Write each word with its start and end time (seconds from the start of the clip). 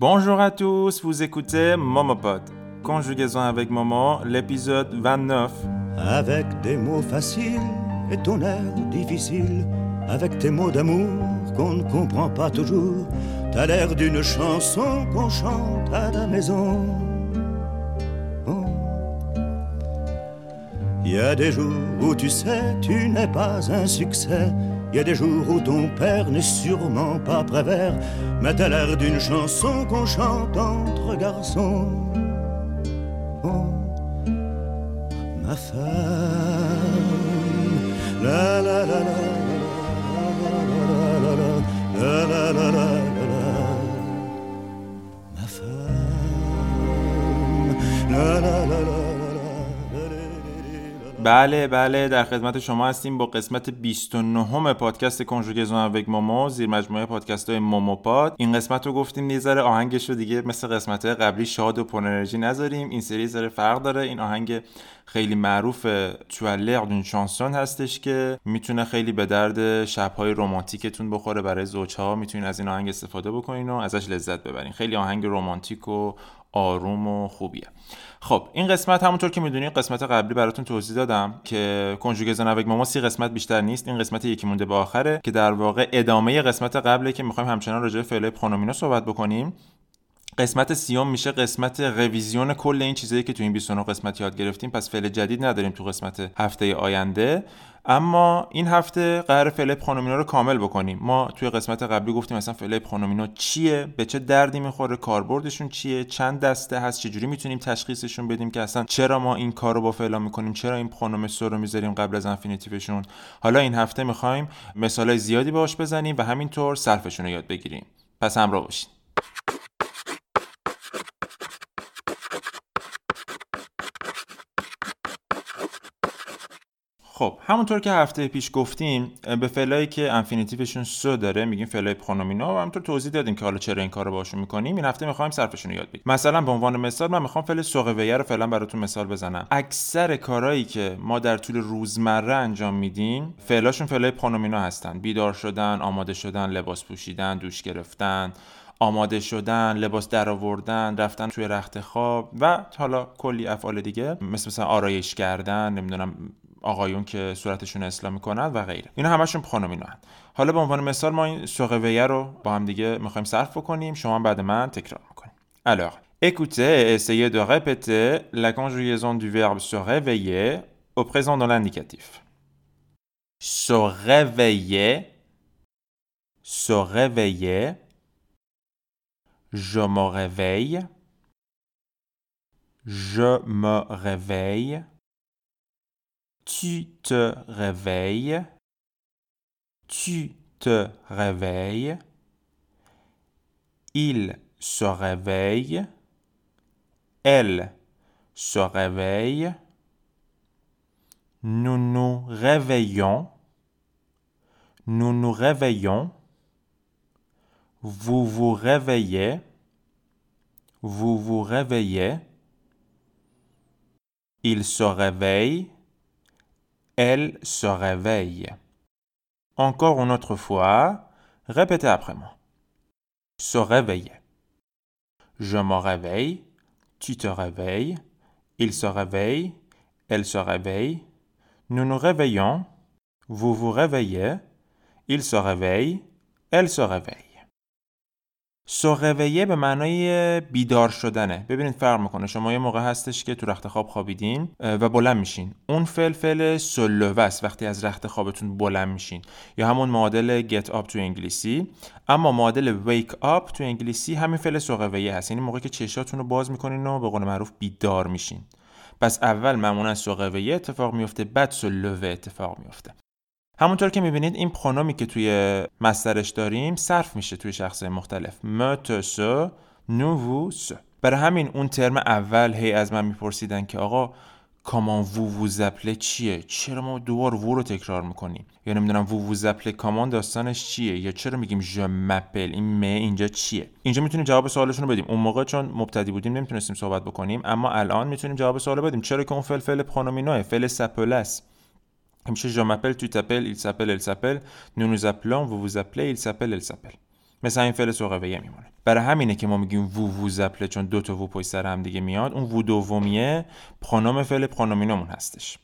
Bonjour 0.00 0.40
à 0.40 0.50
tous, 0.50 1.02
vous 1.04 1.22
écoutez 1.22 1.76
Momopod. 1.76 2.40
Conjugaison 2.82 3.40
avec 3.40 3.68
Momo, 3.68 4.20
l'épisode 4.24 4.94
29. 4.94 5.52
Avec 5.98 6.46
des 6.62 6.78
mots 6.78 7.02
faciles 7.02 7.60
et 8.10 8.16
ton 8.16 8.40
air 8.40 8.62
difficile, 8.90 9.66
avec 10.08 10.38
tes 10.38 10.48
mots 10.48 10.70
d'amour 10.70 11.06
qu'on 11.54 11.74
ne 11.74 11.82
comprend 11.82 12.30
pas 12.30 12.48
toujours, 12.48 13.06
t'as 13.52 13.66
l'air 13.66 13.94
d'une 13.94 14.22
chanson 14.22 15.04
qu'on 15.12 15.28
chante 15.28 15.92
à 15.92 16.10
la 16.10 16.26
maison. 16.26 16.78
Oh. 18.46 18.64
Il 21.04 21.12
y 21.12 21.20
a 21.20 21.34
des 21.34 21.52
jours 21.52 21.76
où 22.00 22.14
tu 22.14 22.30
sais, 22.30 22.74
tu 22.80 23.06
n'es 23.06 23.28
pas 23.28 23.70
un 23.70 23.86
succès. 23.86 24.50
Il 24.92 24.96
y 24.96 24.98
a 24.98 25.04
des 25.04 25.14
jours 25.14 25.48
où 25.48 25.60
ton 25.60 25.88
père 25.88 26.28
n'est 26.28 26.40
sûrement 26.40 27.18
pas 27.20 27.44
prévert, 27.44 27.94
mais 28.42 28.54
t'as 28.54 28.68
l'air 28.68 28.96
d'une 28.96 29.20
chanson 29.20 29.86
qu'on 29.86 30.04
chante 30.04 30.56
entre 30.56 31.16
garçons. 31.16 31.86
Oh, 33.44 33.66
ma 35.42 35.54
femme, 35.54 35.99
بله 51.24 51.66
بله 51.66 52.08
در 52.08 52.24
خدمت 52.24 52.58
شما 52.58 52.88
هستیم 52.88 53.18
با 53.18 53.26
قسمت 53.26 53.70
29 53.70 54.72
پادکست 54.72 55.22
کنجوگزون 55.22 55.78
اوک 55.78 56.08
مومو 56.08 56.48
زیر 56.48 56.68
مجموعه 56.68 57.06
پادکست 57.06 57.50
های 57.50 57.58
مومو 57.58 57.96
پاد 57.96 58.34
این 58.38 58.52
قسمت 58.52 58.86
رو 58.86 58.92
گفتیم 58.92 59.30
یه 59.30 59.50
آهنگش 59.50 60.08
رو 60.10 60.14
دیگه 60.14 60.42
مثل 60.46 60.68
قسمت 60.68 61.06
قبلی 61.06 61.46
شاد 61.46 61.78
و 61.78 61.84
پر 61.84 61.98
انرژی 61.98 62.38
نذاریم. 62.38 62.90
این 62.90 63.00
سری 63.00 63.26
ذره 63.26 63.48
فرق 63.48 63.82
داره. 63.82 64.00
این 64.00 64.20
آهنگ 64.20 64.60
خیلی 65.04 65.34
معروف 65.34 65.86
توالر 66.28 66.84
دون 66.84 67.02
شانسون 67.02 67.54
هستش 67.54 68.00
که 68.00 68.38
می‌تونه 68.44 68.84
خیلی 68.84 69.12
به 69.12 69.26
درد 69.26 69.84
شبهای 69.84 70.34
رمانتیکتون 70.34 71.10
بخوره. 71.10 71.42
برای 71.42 71.66
زوجها 71.66 72.14
می‌تونین 72.14 72.46
از 72.46 72.58
این 72.58 72.68
آهنگ 72.68 72.88
استفاده 72.88 73.30
بکنین 73.30 73.70
و 73.70 73.76
ازش 73.76 74.10
لذت 74.10 74.42
ببرین. 74.42 74.72
خیلی 74.72 74.96
آهنگ 74.96 75.26
رمانتیک 75.26 75.88
و 75.88 76.12
آروم 76.52 77.08
و 77.08 77.28
خوبیه. 77.28 77.68
خب 78.20 78.48
این 78.52 78.68
قسمت 78.68 79.02
همونطور 79.02 79.30
که 79.30 79.40
می‌دونید 79.40 79.72
قسمت 79.72 80.02
قبلی 80.02 80.34
براتون 80.34 80.64
توضیح 80.64 80.96
دادم 80.96 81.40
که 81.44 81.96
کنجوگزن 82.00 82.48
اوک 82.48 82.66
ماما 82.66 82.84
سی 82.84 83.00
قسمت 83.00 83.30
بیشتر 83.30 83.60
نیست 83.60 83.88
این 83.88 83.98
قسمت 83.98 84.24
یکی 84.24 84.46
مونده 84.46 84.64
به 84.64 84.74
آخره 84.74 85.20
که 85.24 85.30
در 85.30 85.52
واقع 85.52 85.88
ادامه 85.92 86.42
قسمت 86.42 86.76
قبله 86.76 87.12
که 87.12 87.22
می‌خوایم 87.22 87.50
همچنان 87.50 87.82
راجع 87.82 87.96
به 87.96 88.02
فعل 88.02 88.72
صحبت 88.72 89.04
بکنیم. 89.04 89.52
قسمت 90.38 90.74
سیوم 90.74 91.08
میشه 91.10 91.32
قسمت 91.32 91.80
révision 91.80 92.54
کل 92.54 92.82
این 92.82 92.94
چیزایی 92.94 93.22
که 93.22 93.32
تو 93.32 93.42
این 93.42 93.52
29 93.52 93.82
قسمت 93.82 94.20
یاد 94.20 94.36
گرفتیم. 94.36 94.70
پس 94.70 94.90
فعل 94.90 95.08
جدید 95.08 95.44
نداریم 95.44 95.70
تو 95.70 95.84
قسمت 95.84 96.30
هفته 96.40 96.74
آینده. 96.74 97.44
اما 97.84 98.48
این 98.50 98.68
هفته 98.68 99.22
قرار 99.22 99.50
فعل 99.50 99.74
pronominaux 99.74 100.16
رو 100.16 100.24
کامل 100.24 100.58
بکنیم. 100.58 100.98
ما 101.02 101.28
توی 101.36 101.50
قسمت 101.50 101.82
قبلی 101.82 102.12
گفتیم 102.12 102.36
مثلا 102.36 102.54
فعل 102.54 102.78
pronominaux 102.78 103.26
چیه؟ 103.34 103.94
به 103.96 104.04
چه 104.04 104.18
دردی 104.18 104.60
می‌خوره؟ 104.60 104.96
کاربردشون 104.96 105.68
چیه؟ 105.68 106.04
چند 106.04 106.40
دسته 106.40 106.80
هست؟ 106.80 107.00
چجوری 107.00 107.26
می‌تونیم 107.26 107.58
تشخیصشون 107.58 108.28
بدیم 108.28 108.50
که 108.50 108.60
اصلا 108.60 108.84
چرا 108.84 109.18
ما 109.18 109.34
این 109.34 109.52
کار 109.52 109.74
رو 109.74 109.80
با 109.80 109.92
فعلا 109.92 110.18
می‌کنیم؟ 110.18 110.52
چرا 110.52 110.76
این 110.76 110.88
pronom 110.88 111.28
se 111.28 111.41
و 111.41 111.48
رو 111.48 111.58
می‌ذاریم 111.58 111.94
قبل 111.94 112.16
از 112.16 112.26
infinitif 112.26 112.79
شون 112.79 113.02
حالا 113.40 113.60
این 113.60 113.74
هفته 113.74 114.04
می‌خوایم 114.04 114.48
مثالای 114.76 115.18
زیادی 115.18 115.50
باش 115.50 115.76
بزنیم 115.76 116.14
و 116.18 116.22
همینطور 116.22 116.74
صرفشون 116.74 117.26
رو 117.26 117.32
یاد 117.32 117.46
بگیریم. 117.46 117.86
پس 118.20 118.36
همراه 118.36 118.64
باشین. 118.64 118.90
خب 127.20 127.38
همونطور 127.46 127.80
که 127.80 127.92
هفته 127.92 128.28
پیش 128.28 128.50
گفتیم 128.52 129.12
به 129.40 129.46
فعلایی 129.48 129.86
که 129.86 130.12
انفینیتیوشون 130.12 130.84
سو 130.84 131.16
داره 131.16 131.44
میگیم 131.44 131.66
فعلای 131.66 131.94
پرونومینا 131.94 132.54
و 132.54 132.58
همونطور 132.58 132.82
توضیح 132.82 133.12
دادیم 133.12 133.34
که 133.34 133.44
حالا 133.44 133.58
چرا 133.58 133.82
این 133.82 133.90
کارو 133.90 134.10
باشون 134.10 134.40
می‌کنیم. 134.40 134.76
این 134.76 134.84
هفته 134.84 135.06
می‌خوایم 135.06 135.30
صرفشون 135.30 135.70
رو 135.72 135.76
یاد 135.76 135.86
بگیریم. 135.86 136.02
مثلا 136.06 136.40
به 136.40 136.50
عنوان 136.50 136.76
مثال 136.76 137.10
من 137.10 137.22
می‌خوام 137.22 137.44
فعل 137.44 137.62
سوقویه 137.62 138.16
رو 138.16 138.24
فعلا 138.24 138.46
براتون 138.46 138.80
مثال 138.80 139.06
بزنم. 139.06 139.46
اکثر 139.50 140.16
کارهایی 140.16 140.64
که 140.64 140.96
ما 141.00 141.18
در 141.18 141.36
طول 141.36 141.56
روزمره 141.56 142.34
انجام 142.34 142.74
میدیم 142.74 143.34
فعلاشون 143.38 143.86
فعلای 143.86 144.10
پرونومینا 144.10 144.60
هستن. 144.60 144.98
بیدار 144.98 145.32
شدن 145.32 145.78
آماده 145.80 146.14
شدن 146.14 146.50
لباس 146.50 146.84
پوشیدن 146.84 147.38
دوش 147.38 147.62
گرفتن 147.62 148.32
آماده 148.82 149.20
شدن 149.20 149.76
لباس 149.76 150.08
درآوردن 150.08 150.96
رفتن 150.96 151.28
توی 151.28 151.48
رخت 151.48 151.80
خواب 151.80 152.30
و 152.40 152.64
حالا 152.78 153.04
کلی 153.18 153.46
افعال 153.46 153.80
دیگه 153.80 154.16
مثل 154.20 154.48
مثلا 154.48 154.64
آرایش 154.64 155.14
کردن 155.14 155.72
نمی‌دونم 155.72 156.14
آقایون 156.62 157.04
که 157.04 157.34
صورتشون 157.36 157.82
اصلاح 157.82 158.12
می‌کنند 158.12 158.56
و 158.56 158.62
غیره 158.62 158.90
اینا 158.94 159.08
همشون 159.08 159.42
پرونومینا 159.42 159.86
هست 159.86 160.04
حالا 160.34 160.52
به 160.52 160.58
عنوان 160.58 160.80
مثال 160.80 161.12
ما 161.12 161.24
این 161.24 161.46
سوقویه 161.46 162.06
رو 162.06 162.24
با 162.44 162.52
هم 162.54 162.64
دیگه 162.64 162.98
می‌خوایم 162.98 163.24
صرف 163.24 163.56
بکنیم 163.56 163.94
شما 163.94 164.18
بعد 164.18 164.40
من 164.40 164.70
تکرار 164.70 165.00
می‌کنیم 165.08 165.32
alors 165.68 165.98
écoutez 166.22 166.94
essayez 166.96 167.30
de 167.30 167.38
répéter 167.38 168.20
la 168.32 168.52
conjugaison 168.52 169.14
du 169.14 169.28
verbe 169.30 169.58
se 169.58 169.76
réveiller 169.76 170.60
au 170.96 171.04
présent 171.04 171.36
dans 171.36 171.46
l'indicatif 171.46 172.22
se 173.42 173.78
réveiller 174.08 174.92
se 176.42 176.72
réveiller 176.72 177.74
je 179.52 179.80
me 179.80 180.06
réveille 180.08 180.86
je 182.86 183.30
me 183.46 183.76
réveille 184.06 184.82
tu 186.50 186.86
te 187.04 187.32
réveilles, 187.46 188.42
tu 189.86 190.32
te 190.58 190.88
réveilles, 191.08 191.96
il 193.94 194.36
se 194.58 194.84
réveille, 194.84 195.86
elle 197.22 197.72
se 198.34 198.58
réveille, 198.58 199.54
nous 201.44 201.78
nous 201.78 202.24
réveillons, 202.26 203.28
nous 204.86 205.12
nous 205.12 205.32
réveillons, 205.32 206.10
vous 207.82 208.26
vous 208.26 208.54
réveillez, 208.54 209.40
vous 210.82 211.16
vous 211.16 211.42
réveillez, 211.42 212.16
il 214.42 214.64
se 214.64 214.82
réveille, 214.82 215.70
elle 217.02 217.38
se 217.42 217.66
réveille. 217.66 218.46
Encore 219.56 220.02
une 220.02 220.10
autre 220.10 220.36
fois, 220.36 221.08
répétez 221.48 221.86
après 221.86 222.14
moi. 222.14 222.36
Se 223.38 223.56
réveiller. 223.56 224.12
Je 225.38 225.56
me 225.56 225.76
réveille, 225.76 226.44
tu 226.98 227.16
te 227.16 227.26
réveilles, 227.26 227.96
il 228.58 228.74
se 228.74 228.84
réveille, 228.84 229.54
elle 230.10 230.26
se 230.26 230.36
réveille, 230.36 231.02
nous 231.70 231.86
nous 231.86 231.96
réveillons, 231.96 232.66
vous 233.28 233.54
vous 233.54 233.70
réveillez, 233.70 234.34
il 235.08 235.22
se 235.22 235.36
réveille, 235.36 236.04
elle 236.50 236.68
se 236.68 236.82
réveille. 236.82 237.29
سوقویه 238.72 239.46
به 239.46 239.56
معنای 239.56 240.40
بیدار 240.40 240.88
شدنه. 240.88 241.46
ببینید 241.48 241.74
فرق 241.74 242.00
می‌کنه. 242.00 242.26
شما 242.26 242.52
یه 242.52 242.58
موقع 242.58 242.80
هستش 242.80 243.24
که 243.24 243.34
تو 243.34 243.46
رخت 243.46 243.68
خواب 243.68 243.88
خوابیدین 243.88 244.48
و 244.60 244.88
بلند 244.88 245.16
میشین. 245.16 245.54
اون 245.68 245.84
فعل 245.84 246.12
فعل 246.12 246.58
است 247.18 247.44
وقتی 247.44 247.66
از 247.66 247.84
رخت 247.84 248.06
خوابتون 248.06 248.58
بلند 248.58 248.88
میشین. 248.88 249.22
یا 249.58 249.68
همون 249.68 249.88
معادل 249.88 250.48
get 250.48 250.64
up 250.64 250.86
تو 250.88 250.98
انگلیسی. 250.98 251.66
اما 252.08 252.32
معادل 252.32 252.76
wake 252.86 253.12
up 253.12 253.52
تو 253.52 253.64
انگلیسی 253.64 254.14
همین 254.14 254.36
فعل 254.36 254.58
سوقویه 254.58 255.14
هست. 255.14 255.30
یعنی 255.30 255.42
موقعی 255.42 255.60
که 255.60 255.68
چشاتون 255.68 256.20
رو 256.20 256.26
باز 256.26 256.50
می‌کنین 256.50 256.86
و 256.86 257.00
به 257.00 257.08
قول 257.08 257.24
معروف 257.24 257.50
بیدار 257.58 258.06
میشین. 258.06 258.40
پس 259.00 259.22
اول 259.22 259.54
معمولا 259.54 259.94
سوقویه 259.94 260.54
اتفاق 260.54 260.94
میفته 260.94 261.24
بعد 261.24 261.50
سلوه 261.50 262.08
اتفاق 262.08 262.58
میفته 262.64 262.94
همونطور 263.60 263.90
که 263.90 264.00
می‌بینید 264.00 264.34
این 264.34 264.48
پرونومی 264.50 264.94
که 264.94 265.06
توی 265.06 265.62
مسترش 265.80 266.30
داریم 266.30 266.76
صرف 266.76 267.16
میشه 267.16 267.36
توی 267.36 267.52
شخص 267.52 267.82
مختلف. 267.82 268.44
م 268.44 268.76
سو 269.00 269.50
نو 269.88 270.50
سو 270.50 270.74
برای 271.02 271.20
همین 271.20 271.50
اون 271.54 271.68
ترم 271.68 271.96
اول 271.96 272.54
هی 272.54 272.72
از 272.72 272.92
من 272.92 273.04
میپرسیدن 273.04 273.66
که 273.66 273.78
آقا 273.78 274.14
کامان 274.64 275.02
وو 275.02 275.46
زپله 275.46 275.94
چیه؟ 275.94 276.42
چرا 276.42 276.82
ما 276.82 276.98
دوبار 276.98 277.34
وو 277.34 277.54
رو 277.54 277.62
تکرار 277.62 278.02
می‌کنیم؟ 278.02 278.46
یا 278.66 278.74
نمی‌دونم 278.74 279.06
وو 279.10 279.26
وو 279.26 279.34
زپله 279.34 279.72
کامان 279.72 280.08
داستانش 280.08 280.66
چیه؟ 280.66 280.98
یا 280.98 281.12
چرا 281.12 281.38
میگیم 281.38 281.60
ژ 281.60 281.78
مپل 281.78 282.50
این 282.52 282.78
م 282.78 282.82
اینجا 282.82 283.28
چیه؟ 283.28 283.70
اینجا 283.82 284.02
می‌تونیم 284.02 284.24
جواب 284.24 284.48
سوالشون 284.48 284.84
رو 284.84 284.90
بدیم. 284.90 285.04
اون 285.08 285.20
موقع 285.20 285.44
چون 285.44 285.70
مبتدی 285.74 286.12
بودیم 286.12 286.36
نمی‌تونستیم 286.36 286.76
صحبت 286.76 287.02
بکنیم 287.02 287.40
اما 287.44 287.70
الان 287.70 288.08
می‌تونیم 288.08 288.36
جواب 288.36 288.58
سوال 288.58 288.80
بدیم. 288.80 289.00
چرا 289.00 289.24
که 289.24 289.32
اون 289.32 289.42
فعل 289.42 289.82
پرونومینوه 289.82 290.42
فعل 290.42 290.66
سپله 290.66 291.16
است 291.16 291.49
je 292.36 292.60
m'appelle 292.60 292.96
tu 292.96 293.08
t'appelles 293.08 293.46
il 293.46 293.56
s'appelle 293.56 293.90
elle 293.90 294.00
s'appelle 294.00 294.40
nous 294.76 294.88
nous 294.88 295.06
appelons 295.06 295.44
vous 295.44 295.60
vous 295.60 295.76
appelez 295.78 296.10
il 296.10 296.18
s'appelle 296.18 296.52
elle 296.52 296.62
s'appelle 296.62 296.96
مثلا 297.42 297.62
این 297.62 297.72
فعل 297.72 297.90
سوقویه 297.90 298.38
میمونه 298.40 298.66
برای 298.84 299.04
همینه 299.04 299.34
که 299.34 299.46
ما 299.46 299.56
میگیم 299.56 299.86
وو 299.86 300.10
وو 300.10 300.28
زپله 300.28 300.68
چون 300.68 300.86
دو 300.86 301.00
تا 301.00 301.16
وو 301.16 301.26
پشت 301.26 301.46
سر 301.46 301.66
هم 301.66 301.82
دیگه 301.82 302.00
میاد 302.00 302.32
اون 302.32 302.42
وو 302.42 302.62
دومیه 302.62 303.44
پرونوم 303.80 304.22
فعل 304.22 304.46
پرونومینومون 304.46 305.06
هستش 305.06 305.58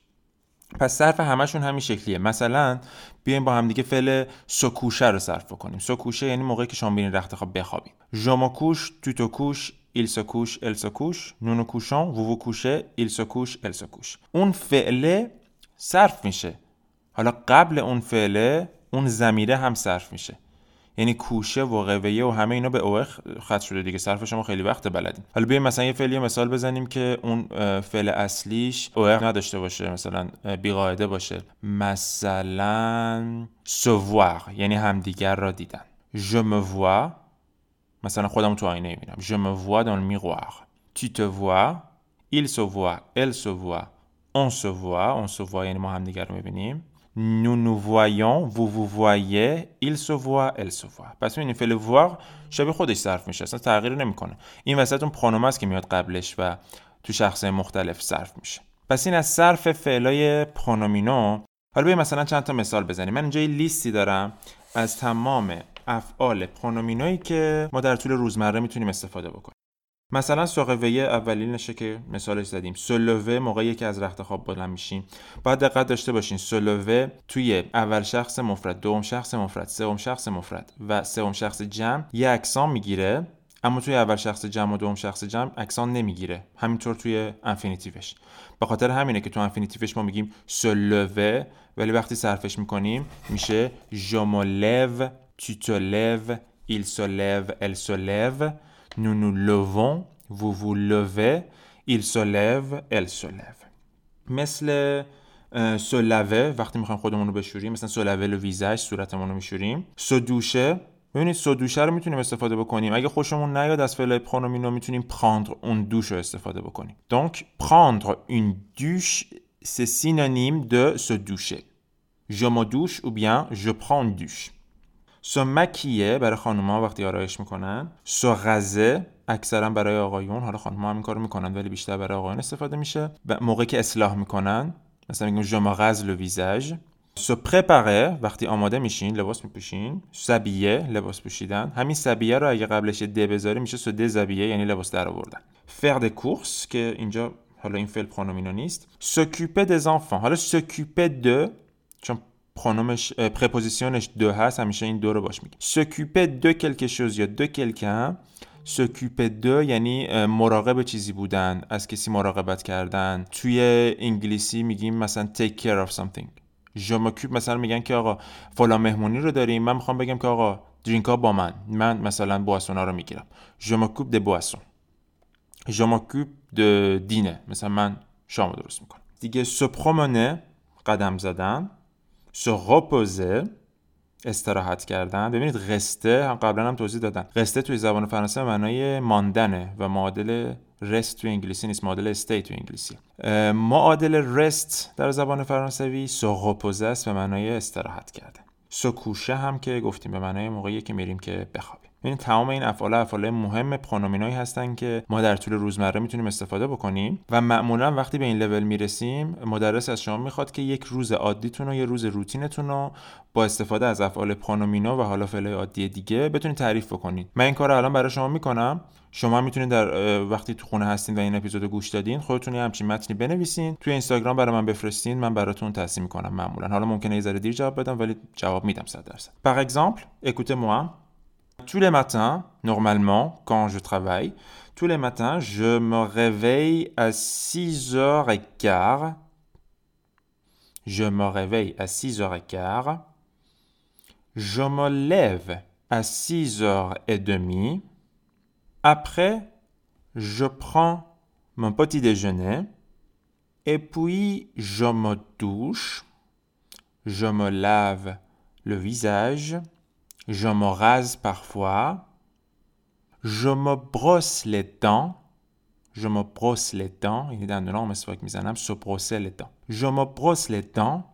پس 0.80 0.98
صرف 0.98 1.20
همشون 1.20 1.62
همین 1.62 1.80
شکلیه 1.80 2.18
مثلا 2.18 2.80
بیایم 3.24 3.44
با 3.44 3.54
هم 3.54 3.68
دیگه 3.68 3.82
فعل 3.82 4.24
سکوشه 4.46 5.06
رو 5.06 5.18
صرف 5.18 5.44
بکنیم 5.44 5.78
سکوشه 5.78 6.26
یعنی 6.26 6.42
موقعی 6.42 6.66
که 6.66 6.76
شما 6.76 6.90
بیرین 6.90 7.12
رخت 7.12 7.34
خواب 7.34 7.58
بخوابیم 7.58 7.92
تو 9.16 9.28
کوش 9.28 9.72
ایل 9.92 10.22
کوش 10.22 10.58
ال 10.62 10.74
کوش 10.74 11.34
نونو 11.42 11.64
کوشان 11.64 12.08
وو 12.08 12.36
کوشه 12.38 12.84
ایل 12.94 13.24
کوش 13.24 13.58
ال 13.64 13.72
کوش 13.72 14.18
اون 14.32 14.52
فعله 14.52 15.30
صرف 15.76 16.24
میشه. 16.24 16.54
حالا 17.12 17.32
قبل 17.48 17.78
اون 17.78 18.00
فعله 18.00 18.68
اون 18.90 19.08
زمیره 19.08 19.56
هم 19.56 19.74
صرف 19.74 20.12
میشه. 20.12 20.36
یعنی 20.98 21.14
کوشه 21.14 21.62
و 21.62 21.82
قویه 21.82 22.24
و 22.24 22.30
همه 22.30 22.54
اینا 22.54 22.68
به 22.68 22.78
اوه 22.78 23.06
خط 23.40 23.60
شده 23.60 23.82
دیگه. 23.82 23.98
صرف 23.98 24.24
شما 24.24 24.42
خیلی 24.42 24.62
وقت 24.62 24.88
بلدین. 24.88 25.24
حالا 25.34 25.46
بیایم 25.46 25.62
مثلا 25.62 25.84
یه 25.84 25.92
فعلی 25.92 26.18
مثال 26.18 26.48
بزنیم 26.48 26.86
که 26.86 27.18
اون 27.22 27.48
فعل 27.80 28.08
اصلیش 28.08 28.90
اوه 28.94 29.24
نداشته 29.24 29.58
باشه 29.58 29.90
مثلا 29.90 30.28
بیقاعده 30.62 31.06
باشه. 31.06 31.42
مثلا 31.62 33.46
سووار 33.64 34.42
یعنی 34.56 34.74
همدیگر 34.74 35.34
را 35.36 35.52
دیدن. 35.52 35.84
Je 36.16 36.42
me 36.42 36.62
vois. 36.74 37.10
مثلا 38.04 38.28
خودم 38.28 38.54
تو 38.54 38.66
آینه 38.66 38.88
می‌بینم. 38.88 39.16
Je 39.20 39.36
me 39.44 39.66
vois 39.66 39.84
dans 39.84 39.96
le 39.96 40.20
miroir. 40.20 40.52
Tu 40.94 41.12
te 41.12 41.22
vois. 41.22 41.82
Il 42.32 42.48
se 42.48 42.60
voit. 42.60 42.98
Elle 43.16 43.34
se 43.34 43.48
voit. 43.48 43.86
On 44.42 44.48
se 44.50 44.70
voit 44.82 45.10
on 45.22 45.28
se 45.36 45.42
voit 45.50 45.64
یعنی 45.66 45.78
ما 45.78 45.90
همدیگر 45.90 46.24
رو 46.24 46.34
می‌بینیم 46.34 46.84
nous 47.16 47.56
nous 47.56 47.78
voyons, 47.78 48.38
vous 48.56 48.68
vous 48.68 48.86
voyez, 48.86 49.68
il 49.80 49.96
se 49.96 50.12
voit, 50.12 50.52
elle 50.56 50.70
se 50.70 50.86
voit. 50.86 51.16
پس 51.20 51.38
می‌بینید 51.38 51.56
فعل 51.56 51.78
voir 51.78 52.18
شبیه 52.50 52.72
خودش 52.72 52.96
صرف 52.96 53.28
میشه 53.28 53.42
اصلا 53.42 53.58
تغییر 53.58 53.94
نمی‌کنه 53.94 54.36
این 54.64 54.78
وسط 54.78 55.02
اون 55.02 55.12
پرونوم 55.12 55.44
است 55.44 55.60
که 55.60 55.66
میاد 55.66 55.86
قبلش 55.86 56.34
و 56.38 56.56
تو 57.02 57.12
شخص 57.12 57.44
مختلف 57.44 58.02
صرف 58.02 58.32
میشه 58.38 58.60
پس 58.90 59.06
این 59.06 59.16
از 59.16 59.26
صرف 59.26 59.72
فعلای 59.72 60.44
پرونومینو 60.44 61.40
حالا 61.74 61.84
بیایم 61.84 61.98
مثلا 61.98 62.24
چند 62.24 62.42
تا 62.42 62.52
مثال 62.52 62.84
بزنیم 62.84 63.14
من 63.14 63.20
اینجا 63.20 63.40
لیستی 63.40 63.90
دارم 63.90 64.32
از 64.74 64.96
تمام 64.96 65.60
افعال 65.86 66.46
پرونومینویی 66.46 67.18
که 67.18 67.68
ما 67.72 67.80
در 67.80 67.96
طول 67.96 68.12
روزمره 68.12 68.60
می‌تونیم 68.60 68.88
استفاده 68.88 69.28
بکنیم 69.28 69.56
مثلا 70.12 70.46
سوقویه 70.46 71.02
اولینشه 71.02 71.74
که 71.74 71.98
مثالش 72.12 72.46
زدیم. 72.46 72.74
سلوه 72.74 73.38
موقعی 73.38 73.74
که 73.74 73.86
از 73.86 74.02
رخت 74.02 74.22
خواب 74.22 74.44
بلند 74.44 74.70
میشیم. 74.70 75.04
باید 75.44 75.58
دقت 75.58 75.86
داشته 75.86 76.12
باشین. 76.12 76.38
سلوه 76.38 77.06
توی 77.28 77.64
اول 77.74 78.02
شخص 78.02 78.38
مفرد 78.38 78.80
دوم 78.80 79.02
شخص 79.02 79.34
مفرد 79.34 79.68
سوم 79.68 79.96
شخص 79.96 80.28
مفرد 80.28 80.72
و 80.88 81.04
سوم 81.04 81.32
شخص 81.32 81.62
جمع 81.62 82.04
یه 82.12 82.30
اکسان 82.30 82.70
می‌گیره. 82.70 83.26
اما 83.64 83.80
توی 83.80 83.94
اول 83.94 84.16
شخص 84.16 84.44
جمع 84.44 84.74
و 84.74 84.76
دوم 84.76 84.94
شخص 84.94 85.24
جمع 85.24 85.50
اکسان 85.56 85.92
نمی‌گیره. 85.92 86.44
همینطور 86.56 86.94
توی 86.94 87.32
انفینیتیوش 87.44 88.14
به 88.60 88.66
خاطر 88.66 88.90
همینه 88.90 89.20
که 89.20 89.30
تو 89.30 89.40
انفینیتیوش 89.40 89.96
ما 89.96 90.02
میگیم 90.02 90.32
سلوه 90.46 91.44
ولی 91.76 91.92
وقتی 91.92 92.14
صرفش 92.14 92.58
می‌کنیم 92.58 93.06
میشه 93.28 93.70
ژمولو 93.92 95.08
تو 95.38 95.52
te 95.52 96.38
il 96.68 96.84
se 98.96 99.02
se 99.02 99.06
nous 99.06 99.14
nous 99.14 99.32
levons, 99.32 100.06
vous 100.28 100.52
vous 100.52 100.74
levez, 100.74 101.42
il 101.86 102.02
se 102.02 102.18
lève, 102.18 102.82
elle 102.90 103.08
se 103.08 103.26
lève. 103.26 103.66
مثل 104.28 105.02
se 105.78 105.96
laver 105.96 106.54
وقتی 106.58 106.78
می‌خوایم 106.78 107.00
خودمون 107.00 107.26
رو 107.26 107.32
بشوریم 107.32 107.72
مثلا 107.72 107.88
se 107.88 108.06
laver 108.06 108.30
le 108.30 108.44
visage 108.44 108.74
صورتمون 108.74 109.28
رو 109.28 109.34
میشوریم 109.34 109.86
se 109.96 110.20
doucher 110.26 110.76
ببینید 111.14 111.34
سو 111.34 111.54
دوشه 111.54 111.84
رو 111.84 111.94
می‌تونیم 111.94 112.18
استفاده 112.18 112.56
بکنیم 112.56 112.92
اگه 112.92 113.08
خوشمون 113.08 113.56
نیاد 113.56 113.80
از 113.80 113.96
فعل 113.96 114.18
پرونومینو 114.18 114.70
می‌تونیم 114.70 115.04
prendre 115.10 115.50
اون 115.62 115.82
دوش 115.82 116.12
رو 116.12 116.18
استفاده 116.18 116.60
بکنیم 116.60 116.96
donc 117.12 117.44
prendre 117.62 118.16
une 118.28 118.54
douche 118.80 119.24
c'est 119.64 119.86
synonyme 119.86 120.66
de 120.66 120.96
se 120.96 121.12
doucher 121.12 121.62
je 122.28 122.46
me 122.46 122.64
douche 122.64 123.00
ou 123.04 123.10
bien 123.10 123.46
je 123.50 123.70
prends 123.70 124.02
une 124.04 124.14
douche 124.14 124.50
سو 125.28 125.44
مکیه 125.44 126.18
برای 126.18 126.36
خانوما 126.36 126.82
وقتی 126.82 127.04
آرایش 127.04 127.40
می‌کنن؟ 127.40 127.90
سو 128.04 128.34
غزه 128.34 129.06
اکثرا 129.28 129.70
برای 129.70 129.98
آقایون 129.98 130.42
حالا 130.42 130.58
خانوما 130.58 130.90
هم 130.90 130.96
این 130.96 131.02
کارو 131.02 131.20
می‌کنن 131.20 131.54
ولی 131.54 131.68
بیشتر 131.68 131.96
برای 131.96 132.18
آقایون 132.18 132.38
استفاده 132.38 132.76
میشه 132.76 133.10
و 133.26 133.38
موقعی 133.40 133.66
که 133.66 133.78
اصلاح 133.78 134.14
می‌کنن 134.14 134.74
مثلا 135.10 135.30
میگم 135.30 135.42
ژما 135.42 135.74
غز 135.74 136.04
لو 136.04 136.14
ویزاژ 136.14 136.72
سو 137.14 137.36
پرپاره 137.36 138.18
وقتی 138.22 138.46
آماده 138.46 138.78
میشین 138.78 139.16
لباس 139.16 139.44
میپوشین 139.44 140.02
سبیه 140.12 140.86
لباس 140.90 141.20
پوشیدن. 141.20 141.72
همین 141.76 141.94
سبیه 141.94 142.38
رو 142.38 142.50
اگه 142.50 142.66
قبلش 142.66 143.02
د 143.02 143.18
بذاری 143.18 143.60
میشه 143.60 143.76
سو 143.76 143.92
د 143.92 144.06
زبیه 144.06 144.46
یعنی 144.46 144.64
لباس 144.64 144.90
در 144.90 145.08
آوردن. 145.08 145.40
فرد 145.66 146.06
کورس 146.06 146.66
که 146.66 146.94
اینجا 146.98 147.32
حالا 147.58 147.76
این 147.76 147.86
فعل 147.86 148.04
pronominaux 148.04 148.52
نیست. 148.52 148.88
s'occuper 148.98 149.64
de 149.64 149.86
حالا 149.86 150.36
s'occuper 150.36 151.08
de 151.08 151.48
چون 152.02 152.18
pronom 152.56 152.98
ش 152.98 153.12
préposition 153.12 153.95
ش 153.95 154.10
de 154.18 154.32
هست 154.32 154.60
همیشه 154.60 154.86
این 154.86 154.98
de 154.98 155.12
رو 155.12 155.22
باش 155.22 155.42
میگه. 155.42 155.56
s'occuper 155.58 156.26
de 156.26 156.52
quelque 156.52 156.86
chose 156.86 157.18
یا 157.18 157.26
de 157.26 157.46
quelqu'un 157.46 158.18
s'occuper 158.64 159.28
de 159.28 159.62
یعنی 159.62 160.26
مراقب 160.26 160.82
چیزی 160.82 161.12
بودن 161.12 161.62
از 161.70 161.86
کسی 161.86 162.10
مراقبت 162.10 162.62
کردن. 162.62 163.24
توی 163.30 163.60
انگلیسی 163.98 164.62
میگیم 164.62 164.94
مثلا 164.94 165.28
take 165.38 165.60
care 165.62 165.88
of 165.88 165.92
something. 165.96 166.26
je 166.76 166.88
m'occupe 166.88 167.32
مثلا 167.32 167.56
میگن 167.56 167.80
که 167.80 167.94
آقا 167.94 168.18
فلان 168.54 168.80
مهمونی 168.80 169.18
رو 169.18 169.30
داریم 169.30 169.62
من 169.62 169.72
می‌خوام 169.72 169.98
بگم 169.98 170.18
که 170.18 170.26
آقا 170.26 170.60
drink 170.84 171.04
ها 171.04 171.16
با 171.16 171.32
من. 171.32 171.54
من 171.68 171.96
مثلا 171.96 172.42
boisson 172.44 172.76
ها 172.76 172.84
رو 172.84 172.92
می‌گیرم. 172.92 173.26
ژموکوپ 173.60 174.10
د 174.10 174.24
بواسون 174.24 174.60
ژموکوپ 175.68 176.28
د 176.56 176.60
دینه 177.06 177.40
مثلا 177.48 177.68
من 177.68 177.96
شام 178.28 178.52
درست 178.52 178.82
می‌کنم. 178.82 179.02
دیگه 179.20 179.44
سپرومنه 179.44 180.42
قدم 180.86 181.18
زدن. 181.18 181.70
Se 182.42 182.50
reposer 182.50 183.48
استراحت 184.24 184.84
کردن. 184.84 185.30
ببینید 185.30 185.56
قسته 185.56 186.34
قبلا 186.42 186.68
هم 186.68 186.76
توضیح 186.76 187.00
دادن. 187.00 187.22
قسته 187.36 187.62
توی 187.62 187.76
زبان 187.76 188.06
فرانسه 188.06 188.42
معنای 188.42 189.00
ماندنه 189.00 189.74
و 189.78 189.88
معادل 189.88 190.54
رست 190.82 191.20
توی 191.20 191.30
انگلیسی 191.30 191.66
نیست 191.66 191.84
معادل 191.84 192.08
استی 192.08 192.42
توی 192.42 192.56
انگلیسی. 192.56 192.98
معادل 193.52 194.14
رست 194.14 194.92
در 194.96 195.10
زبان 195.10 195.42
فرانسوی 195.42 196.06
سوغوپوزه 196.06 196.86
است 196.86 197.04
به 197.04 197.12
معنای 197.12 197.50
استراحت 197.50 198.10
کردن. 198.10 198.42
سکوشه 198.68 199.34
هم 199.34 199.58
که 199.58 199.80
گفتیم 199.80 200.12
به 200.12 200.18
معنای 200.18 200.48
موقعی 200.48 200.82
که 200.82 200.92
میریم 200.92 201.18
که 201.18 201.46
بخوابیم. 201.54 201.85
یعنی 202.04 202.16
تمام 202.16 202.48
این 202.48 202.62
افعال 202.62 202.94
افعال 202.94 203.30
مهم 203.30 203.76
پرونومینایی 203.76 204.34
هستن 204.34 204.74
که 204.74 205.04
ما 205.08 205.22
در 205.22 205.36
طول 205.36 205.54
روزمره 205.54 206.00
می‌تونیم 206.00 206.26
استفاده 206.26 206.66
بکنیم 206.66 207.20
و 207.30 207.40
معمولا 207.40 207.94
وقتی 207.94 208.18
به 208.18 208.24
این 208.24 208.38
لول 208.38 208.62
می‌رسیم 208.62 209.36
مدرس 209.46 209.88
از 209.88 210.02
شما 210.02 210.16
می‌خواد 210.16 210.50
که 210.50 210.62
یک 210.62 210.84
روز 210.84 211.12
عادیتون 211.12 211.66
رو 211.66 211.74
یه 211.74 211.84
روز 211.84 212.04
روتینتون 212.04 212.68
رو 212.68 212.90
با 213.34 213.44
استفاده 213.44 213.86
از 213.86 214.00
افعال 214.00 214.34
پرونومینو 214.34 214.96
و 214.96 215.02
حالا 215.02 215.26
فعل 215.26 215.46
عادی 215.46 215.88
دیگه 215.88 216.28
بتونید 216.28 216.56
تعریف 216.56 216.92
بکنید. 216.92 217.28
من 217.34 217.44
این 217.44 217.54
کار 217.54 217.72
الان 217.72 217.92
برای 217.92 218.10
شما 218.10 218.28
می‌کنم. 218.28 218.80
شما 219.10 219.40
می‌تونید 219.40 219.68
در 219.68 220.22
وقتی 220.22 220.54
تو 220.54 220.66
خونه 220.66 220.86
هستین 220.86 221.16
و 221.16 221.20
این 221.20 221.34
اپیزود 221.34 221.64
گوش 221.64 221.88
دادین 221.88 222.20
خودتون 222.20 222.54
یه 222.54 222.60
همچین 222.60 222.86
متنی 222.86 223.16
بنویسین. 223.16 223.76
توی 223.80 223.92
اینستاگرام 223.92 224.36
برای 224.36 224.54
من 224.54 224.66
بفرستین 224.66 225.18
من 225.18 225.34
براتون 225.34 225.72
تصحیح 225.72 226.02
می‌کنم 226.02 226.34
معمولا. 226.34 226.68
حالا 226.68 226.86
ممکنه 226.86 227.14
یه 227.14 227.20
ذره 227.20 227.38
دیر 227.38 227.52
جواب 227.52 227.80
بدم 227.80 227.98
ولی 227.98 228.16
جواب 228.36 228.64
میدم 228.64 228.84
100 228.86 229.04
درصد. 229.04 229.30
Par 229.46 229.68
exemple 229.68 230.28
écoutez-moi. 230.28 231.05
Tous 231.64 231.80
les 231.80 231.90
matins, 231.90 232.44
normalement, 232.62 233.42
quand 233.44 233.68
je 233.68 233.78
travaille, 233.78 234.34
tous 234.74 234.86
les 234.86 234.98
matins, 234.98 235.40
je 235.40 235.78
me 235.78 236.02
réveille 236.02 236.92
à 236.96 237.10
6h15. 237.10 239.14
Je 240.86 241.04
me 241.04 241.24
réveille 241.24 241.74
à 241.78 241.86
6h15. 241.86 243.00
Je 244.36 244.62
me 244.62 244.88
lève 244.88 245.60
à 245.90 246.02
6h30. 246.02 247.80
Après, 248.82 249.48
je 250.14 250.44
prends 250.44 251.18
mon 251.56 251.72
petit 251.72 252.00
déjeuner. 252.00 252.60
Et 253.64 253.78
puis, 253.78 254.50
je 254.56 254.84
me 254.84 255.16
douche. 255.38 256.04
Je 257.06 257.26
me 257.26 257.48
lave 257.48 258.18
le 258.64 258.76
visage. 258.76 259.56
Je 260.28 260.48
me 260.48 260.66
rase 260.66 261.16
parfois. 261.16 262.06
Je 263.22 263.48
me 263.48 263.76
brosse 263.76 264.44
les 264.44 264.64
dents. 264.64 265.20
Je 265.92 266.08
me 266.08 266.22
brosse 266.22 266.72
les 266.72 266.88
dents. 266.88 267.30
Il 267.30 267.44
est 267.44 267.46
dans 267.46 267.64
le 267.64 267.72
nom, 267.72 267.86
mais 267.86 267.94
c'est 267.94 268.16
que 268.16 268.28
se 268.28 268.72
brosser 268.72 269.18
les 269.18 269.30
dents. 269.30 269.50
Je 269.68 269.86
me 269.86 270.04
brosse 270.04 270.48
les 270.48 270.62
dents. 270.62 271.04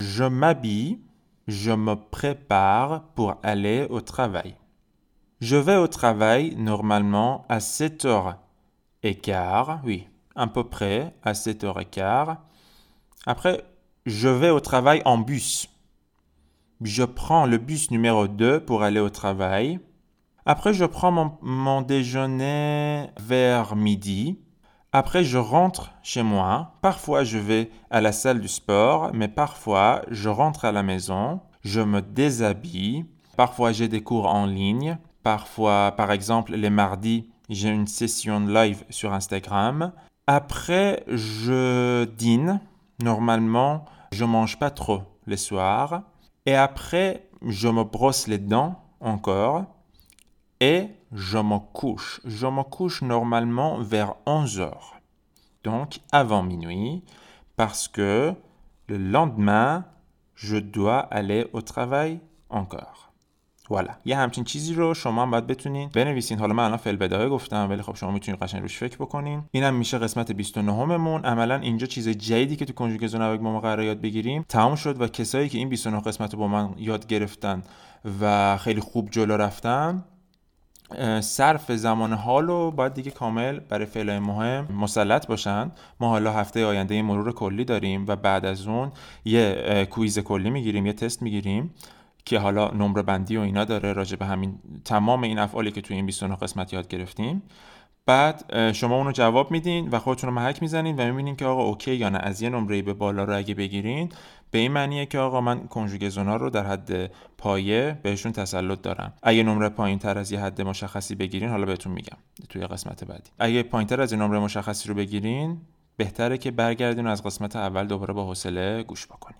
Je 0.00 0.24
m'habille. 0.24 1.00
Je 1.46 1.72
me 1.72 1.94
prépare 1.94 3.02
pour 3.14 3.36
aller 3.42 3.86
au 3.90 4.00
travail. 4.00 4.54
Je 5.40 5.56
vais 5.56 5.76
au 5.76 5.88
travail 5.88 6.54
normalement 6.56 7.44
à 7.48 7.58
7h15. 7.58 9.80
Oui, 9.84 10.06
à 10.36 10.46
peu 10.46 10.64
près 10.64 11.14
à 11.22 11.32
7h15. 11.32 12.36
Après, 13.26 13.64
je 14.06 14.28
vais 14.28 14.50
au 14.50 14.60
travail 14.60 15.02
en 15.04 15.18
bus. 15.18 15.68
Je 16.82 17.02
prends 17.04 17.44
le 17.44 17.58
bus 17.58 17.90
numéro 17.90 18.26
2 18.26 18.64
pour 18.64 18.82
aller 18.82 19.00
au 19.00 19.10
travail. 19.10 19.80
Après, 20.46 20.72
je 20.72 20.86
prends 20.86 21.12
mon, 21.12 21.32
mon 21.42 21.82
déjeuner 21.82 23.08
vers 23.20 23.76
midi. 23.76 24.38
Après, 24.90 25.22
je 25.22 25.36
rentre 25.36 25.92
chez 26.02 26.22
moi. 26.22 26.78
Parfois, 26.80 27.22
je 27.22 27.36
vais 27.36 27.70
à 27.90 28.00
la 28.00 28.12
salle 28.12 28.40
du 28.40 28.48
sport, 28.48 29.10
mais 29.12 29.28
parfois, 29.28 30.00
je 30.10 30.30
rentre 30.30 30.64
à 30.64 30.72
la 30.72 30.82
maison. 30.82 31.40
Je 31.62 31.82
me 31.82 32.00
déshabille. 32.00 33.04
Parfois, 33.36 33.72
j'ai 33.72 33.88
des 33.88 34.02
cours 34.02 34.26
en 34.26 34.46
ligne. 34.46 34.96
Parfois, 35.22 35.92
par 35.98 36.10
exemple, 36.10 36.54
les 36.54 36.70
mardis, 36.70 37.28
j'ai 37.50 37.68
une 37.68 37.88
session 37.88 38.40
live 38.40 38.84
sur 38.88 39.12
Instagram. 39.12 39.92
Après, 40.26 41.04
je 41.08 42.06
dîne. 42.06 42.60
Normalement, 43.02 43.84
je 44.12 44.24
mange 44.24 44.58
pas 44.58 44.70
trop 44.70 45.02
les 45.26 45.36
soirs. 45.36 46.04
Et 46.46 46.54
après, 46.54 47.28
je 47.42 47.68
me 47.68 47.84
brosse 47.84 48.26
les 48.26 48.38
dents 48.38 48.82
encore. 49.00 49.64
Et 50.60 50.88
je 51.12 51.38
me 51.38 51.58
couche. 51.58 52.20
Je 52.24 52.46
me 52.46 52.62
couche 52.62 53.02
normalement 53.02 53.78
vers 53.80 54.14
11 54.26 54.60
heures. 54.60 55.00
Donc 55.64 56.00
avant 56.12 56.42
minuit. 56.42 57.02
Parce 57.56 57.88
que 57.88 58.34
le 58.86 58.96
lendemain, 58.96 59.84
je 60.34 60.56
dois 60.56 60.98
aller 60.98 61.46
au 61.52 61.60
travail 61.62 62.20
encore. 62.48 63.09
والا. 63.70 63.90
یه 64.04 64.16
همچین 64.16 64.44
چیزی 64.44 64.74
رو 64.74 64.94
شما 64.94 65.22
هم 65.22 65.30
باید 65.30 65.46
بتونین 65.46 65.90
بنویسین. 65.94 66.38
حالا 66.38 66.54
من 66.54 66.64
الان 66.64 66.76
فعل 66.76 66.96
بداهه 66.96 67.28
گفتم 67.28 67.70
ولی 67.70 67.82
خب 67.82 67.96
شما 67.96 68.10
می‌تونید 68.10 68.42
قشنگ 68.42 68.62
روش 68.62 68.78
فکر 68.78 68.96
بکنین. 68.96 69.42
اینم 69.50 69.74
میشه 69.74 69.98
قسمت 69.98 70.32
29 70.32 70.96
مون 70.96 71.24
عملا 71.24 71.54
اینجا 71.54 71.86
چیز 71.86 72.08
جدیدی 72.08 72.56
که 72.56 72.64
تو 72.64 72.72
کنجوگزون 72.72 73.22
اوگ 73.22 73.40
ما 73.40 73.60
قرار 73.60 73.82
یاد 73.84 74.00
بگیریم 74.00 74.44
تمام 74.48 74.74
شد 74.74 75.00
و 75.00 75.08
کسایی 75.08 75.48
که 75.48 75.58
این 75.58 75.68
29 75.68 76.00
قسمت 76.00 76.32
رو 76.34 76.38
با 76.38 76.48
من 76.48 76.68
یاد 76.78 77.06
گرفتن 77.06 77.62
و 78.20 78.56
خیلی 78.56 78.80
خوب 78.80 79.10
جلو 79.10 79.36
رفتن 79.36 80.04
صرف 81.20 81.72
زمان 81.72 82.12
حال 82.12 82.46
رو 82.46 82.70
باید 82.70 82.94
دیگه 82.94 83.10
کامل 83.10 83.58
برای 83.58 83.86
فعلای 83.86 84.18
مهم 84.18 84.68
مسلط 84.74 85.26
باشن. 85.26 85.72
ما 86.00 86.08
حالا 86.08 86.32
هفته 86.32 86.66
آینده 86.66 87.02
مرور 87.02 87.32
کلی 87.32 87.64
داریم 87.64 88.04
و 88.08 88.16
بعد 88.16 88.44
از 88.44 88.66
اون 88.66 88.92
یه 89.24 89.86
quiz 89.90 90.18
کلی 90.18 90.50
می‌گیریم 90.50 90.86
یه 90.86 90.92
تست 90.92 91.22
می‌گیریم. 91.22 91.74
که 92.24 92.38
حالا 92.38 92.68
نمره 92.68 93.02
بندی 93.02 93.36
و 93.36 93.40
اینا 93.40 93.64
داره 93.64 93.92
راجع 93.92 94.16
به 94.16 94.26
همین 94.26 94.58
تمام 94.84 95.22
این 95.22 95.38
افعالی 95.38 95.70
که 95.70 95.80
توی 95.80 95.96
این 95.96 96.06
29 96.06 96.36
قسمت 96.36 96.72
یاد 96.72 96.88
گرفتیم. 96.88 97.42
بعد 98.06 98.72
شما 98.72 98.96
اونو 98.96 99.12
جواب 99.12 99.50
میدین 99.50 99.88
و 99.88 99.98
خودتون 99.98 100.30
رو 100.30 100.36
محک 100.36 100.62
می‌زنین 100.62 100.96
و 100.96 101.04
می‌بینین 101.06 101.36
که 101.36 101.46
آقا 101.46 101.62
OK 101.62 101.94
یا 101.94 102.08
نه 102.08 102.18
از 102.18 102.42
یه 102.42 102.48
نمره 102.48 102.82
به 102.82 102.94
بالا 102.94 103.24
رو 103.24 103.36
اگه 103.36 103.54
بگیرین 103.54 104.08
به 104.50 104.58
این 104.58 104.72
معنیه 104.72 105.06
که 105.06 105.18
آقا 105.18 105.40
من 105.40 105.66
conjugaison 105.66 106.30
ا 106.30 106.36
رو 106.36 106.50
در 106.50 106.66
حد 106.66 107.10
پایه 107.38 107.98
بهشون 108.02 108.32
تسلط 108.32 108.82
دارم. 108.82 109.12
اگه 109.22 109.42
نمره 109.42 109.68
پایین 109.68 109.98
تر 109.98 110.18
از 110.18 110.32
یه 110.32 110.40
حد 110.40 110.62
مشخصی 110.62 111.14
بگیرین 111.14 111.48
حالا 111.48 111.66
بهتون 111.66 111.92
میگم 111.92 112.18
توی 112.48 112.66
قسمت 112.66 113.04
بعدی. 113.04 113.30
اگه 113.38 113.62
پایین 113.62 113.88
تر 113.88 114.00
از 114.00 114.12
یه 114.12 114.18
نمره 114.18 114.38
مشخصی 114.38 114.88
رو 114.88 114.94
بگیرین 114.94 115.60
بهتره 115.96 116.38
که 116.38 116.50
برگردین 116.50 117.06
و 117.06 117.10
از 117.10 117.22
قسمت 117.22 117.56
اول 117.56 117.86
دوباره 117.86 118.14
با 118.14 118.26
حوصله 118.26 118.82
گوش 118.82 119.06
بکنین. 119.06 119.38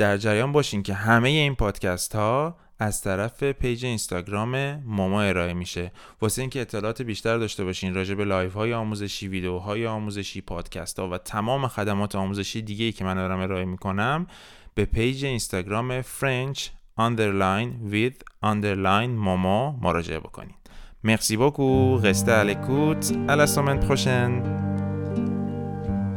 در 0.00 0.16
جریان 0.16 0.52
باشین 0.52 0.82
که 0.82 0.94
همه 0.94 1.28
این 1.28 1.54
پادکست 1.54 2.14
ها 2.14 2.56
از 2.78 3.02
طرف 3.02 3.42
page 3.42 3.84
اینستاگرام 3.84 4.82
ماما 4.86 5.22
ارائه 5.22 5.52
میشه. 5.52 5.92
واسه 6.20 6.42
اینکه 6.42 6.60
اطلاعات 6.60 7.02
بیشتر 7.02 7.38
داشته 7.38 7.64
باشین 7.64 7.94
راجع 7.94 8.14
به 8.14 8.24
live 8.24 8.52
های 8.52 8.74
آموزشی 8.74 9.28
ویدیوهای 9.28 9.86
آموزشی 9.86 10.40
پادکست 10.40 10.98
ها 10.98 11.08
و 11.08 11.18
تمام 11.18 11.68
خدمات 11.68 12.14
آموزشی 12.14 12.62
دیگه 12.62 12.84
ای 12.84 12.92
که 12.92 13.04
من 13.04 13.14
دارم 13.14 13.40
ارائه 13.40 13.64
می‌کنم 13.64 14.26
به 14.74 14.84
پیج 14.84 15.24
اینستاگرام 15.24 16.02
French 16.02 16.58
underline 17.00 17.92
with 17.92 18.44
underline 18.44 19.08
ماما 19.08 19.78
مراجعه 19.82 20.18
بکنید 20.18 20.54
مرسی 21.04 21.36
beaucoup. 21.36 21.96
Restez 22.02 22.32
à 22.32 22.44
l'écoute. 22.44 23.06
À 23.28 23.36
la 23.36 23.46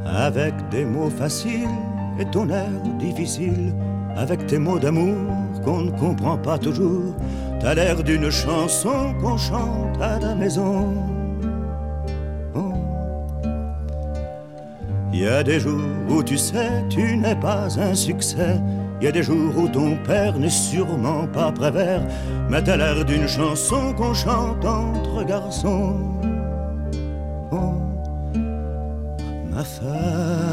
avec 0.05 0.53
des 0.69 0.85
mots 0.85 1.09
faciles. 1.09 1.92
Et 2.19 2.25
ton 2.25 2.49
air 2.49 2.69
difficile 2.99 3.73
avec 4.15 4.45
tes 4.47 4.59
mots 4.59 4.79
d'amour 4.79 5.15
qu'on 5.63 5.81
ne 5.81 5.91
comprend 5.91 6.37
pas 6.37 6.57
toujours. 6.57 7.15
T'as 7.59 7.73
l'air 7.73 8.03
d'une 8.03 8.29
chanson 8.29 9.13
qu'on 9.21 9.37
chante 9.37 10.01
à 10.01 10.19
la 10.19 10.35
maison. 10.35 10.93
Il 15.13 15.19
y 15.19 15.27
a 15.27 15.43
des 15.43 15.59
jours 15.59 15.79
où 16.09 16.23
tu 16.23 16.39
sais, 16.39 16.83
tu 16.89 17.15
n'es 17.15 17.35
pas 17.35 17.67
un 17.79 17.93
succès. 17.93 18.59
Il 18.99 19.05
y 19.05 19.07
a 19.07 19.11
des 19.11 19.21
jours 19.21 19.55
où 19.55 19.67
ton 19.67 19.95
père 19.97 20.39
n'est 20.39 20.49
sûrement 20.49 21.27
pas 21.27 21.51
prévert. 21.51 22.01
Mais 22.49 22.63
t'as 22.63 22.77
l'air 22.77 23.05
d'une 23.05 23.27
chanson 23.27 23.93
qu'on 23.93 24.15
chante 24.15 24.65
entre 24.65 25.23
garçons. 25.23 25.99
Oh, 27.51 27.75
ma 29.51 29.63
femme, 29.63 30.52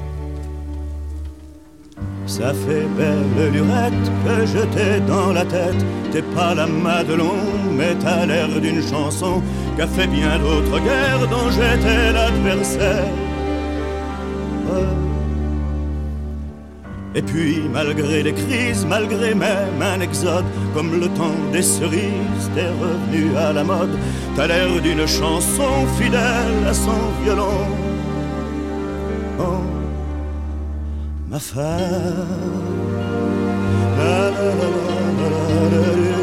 Ça 2.31 2.53
fait 2.53 2.87
belle 2.97 3.51
lurette 3.51 4.07
que 4.23 4.45
je 4.45 4.59
t'ai 4.73 5.01
dans 5.05 5.33
la 5.33 5.43
tête. 5.43 5.85
T'es 6.13 6.21
pas 6.21 6.55
la 6.55 6.65
Madelon, 6.65 7.43
mais 7.77 7.93
t'as 7.99 8.25
l'air 8.25 8.47
d'une 8.47 8.81
chanson 8.81 9.43
qu'a 9.75 9.85
fait 9.85 10.07
bien 10.07 10.39
d'autres 10.39 10.79
guerres 10.79 11.27
dont 11.29 11.49
j'étais 11.51 12.13
l'adversaire. 12.13 13.13
Et 17.15 17.21
puis, 17.21 17.63
malgré 17.69 18.23
les 18.23 18.31
crises, 18.31 18.85
malgré 18.85 19.35
même 19.35 19.81
un 19.81 19.99
exode, 19.99 20.45
comme 20.73 21.01
le 21.01 21.09
temps 21.09 21.35
des 21.51 21.61
cerises, 21.61 22.49
t'es 22.55 22.69
revenu 22.83 23.35
à 23.35 23.51
la 23.51 23.65
mode. 23.65 23.97
T'as 24.37 24.47
l'air 24.47 24.69
d'une 24.81 25.05
chanson 25.05 25.85
fidèle 25.99 26.65
à 26.65 26.73
son 26.73 27.01
violon. 27.25 27.67
Oh, 29.37 29.80
ma 31.31 31.39
femme. 31.39 32.27
La, 33.97 34.29
la, 34.31 34.53
la, 35.71 36.20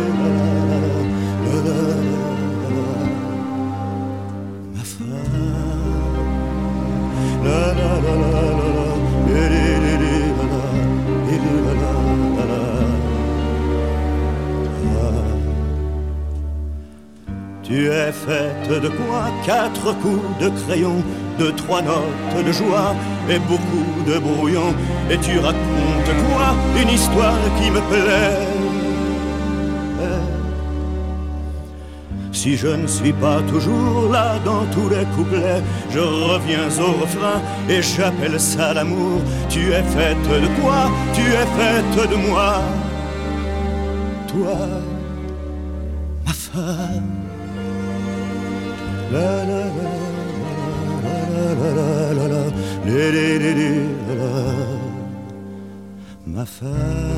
Tu 17.68 17.86
es 17.90 18.12
faite 18.12 18.82
de 18.82 18.88
quoi 18.88 19.26
Quatre 19.44 19.92
coups 20.00 20.22
de 20.40 20.48
crayon, 20.48 21.02
de 21.38 21.50
trois 21.50 21.82
notes 21.82 22.46
de 22.46 22.50
joie 22.50 22.94
et 23.28 23.38
beaucoup 23.40 23.86
de 24.06 24.18
brouillon. 24.18 24.74
Et 25.10 25.18
tu 25.18 25.38
racontes 25.38 26.14
quoi? 26.24 26.54
Une 26.80 26.88
histoire 26.88 27.36
qui 27.60 27.70
me 27.70 27.80
plaît. 27.90 28.48
Si 32.32 32.56
je 32.56 32.68
ne 32.68 32.86
suis 32.86 33.12
pas 33.12 33.42
toujours 33.42 34.12
là 34.12 34.36
dans 34.46 34.64
tous 34.72 34.88
les 34.88 35.04
couplets, 35.14 35.62
je 35.90 35.98
reviens 35.98 36.70
au 36.80 37.02
refrain 37.02 37.42
et 37.68 37.82
j'appelle 37.82 38.40
ça 38.40 38.72
l'amour. 38.72 39.20
Tu 39.50 39.72
es 39.72 39.82
faite 39.82 40.22
de 40.22 40.48
quoi? 40.62 40.90
Tu 41.12 41.20
es 41.20 41.46
faite 41.58 42.10
de 42.10 42.16
moi. 42.16 42.62
Toi, 44.26 44.56
ma 46.24 46.32
femme. 46.32 47.17
Ma 56.26 56.44
femme 56.44 57.08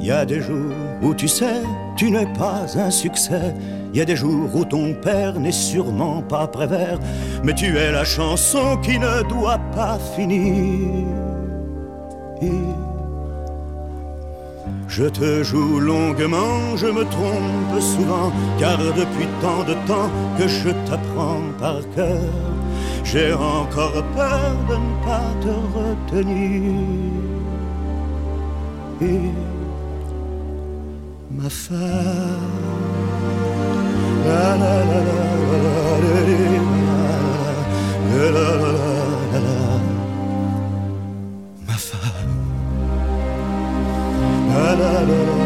Il 0.00 0.06
y 0.06 0.10
a 0.10 0.24
des 0.24 0.40
jours 0.40 0.89
où 1.02 1.14
tu 1.14 1.28
sais, 1.28 1.62
tu 1.96 2.10
n'es 2.10 2.26
pas 2.26 2.66
un 2.76 2.90
succès 2.90 3.54
il 3.92 3.98
y 3.98 4.02
a 4.02 4.04
des 4.04 4.14
jours 4.14 4.54
où 4.54 4.64
ton 4.64 4.94
père 4.94 5.40
n'est 5.40 5.50
sûrement 5.50 6.22
pas 6.22 6.46
prévert, 6.46 6.98
mais 7.42 7.54
tu 7.54 7.76
es 7.76 7.90
la 7.90 8.04
chanson 8.04 8.76
qui 8.76 9.00
ne 9.00 9.22
doit 9.28 9.58
pas 9.74 9.98
finir. 10.14 11.06
Je 14.86 15.04
te 15.04 15.42
joue 15.42 15.80
longuement, 15.80 16.76
je 16.76 16.86
me 16.86 17.04
trompe 17.04 17.80
souvent, 17.80 18.32
car 18.58 18.78
depuis 18.78 19.26
tant 19.40 19.64
de 19.64 19.74
temps 19.86 20.10
que 20.38 20.46
je 20.46 20.70
t'apprends 20.86 21.42
par 21.58 21.80
cœur, 21.94 22.30
j'ai 23.02 23.32
encore 23.32 24.04
peur 24.14 24.56
de 24.68 24.74
ne 24.76 25.04
pas 25.04 25.32
te 25.42 25.48
retenir. 25.76 26.74
ma 31.42 31.48
femme. 31.48 31.78
La 34.26 34.56
la 34.62 34.74
la 34.90 34.98
la 35.06 35.20
la 35.20 35.70
la 38.34 38.48
la 38.52 39.38
la 39.46 39.58
ma 41.66 41.76
femme. 41.88 42.36
La 44.50 44.74
la 44.80 44.92
la 45.08 45.18
la 45.28 45.39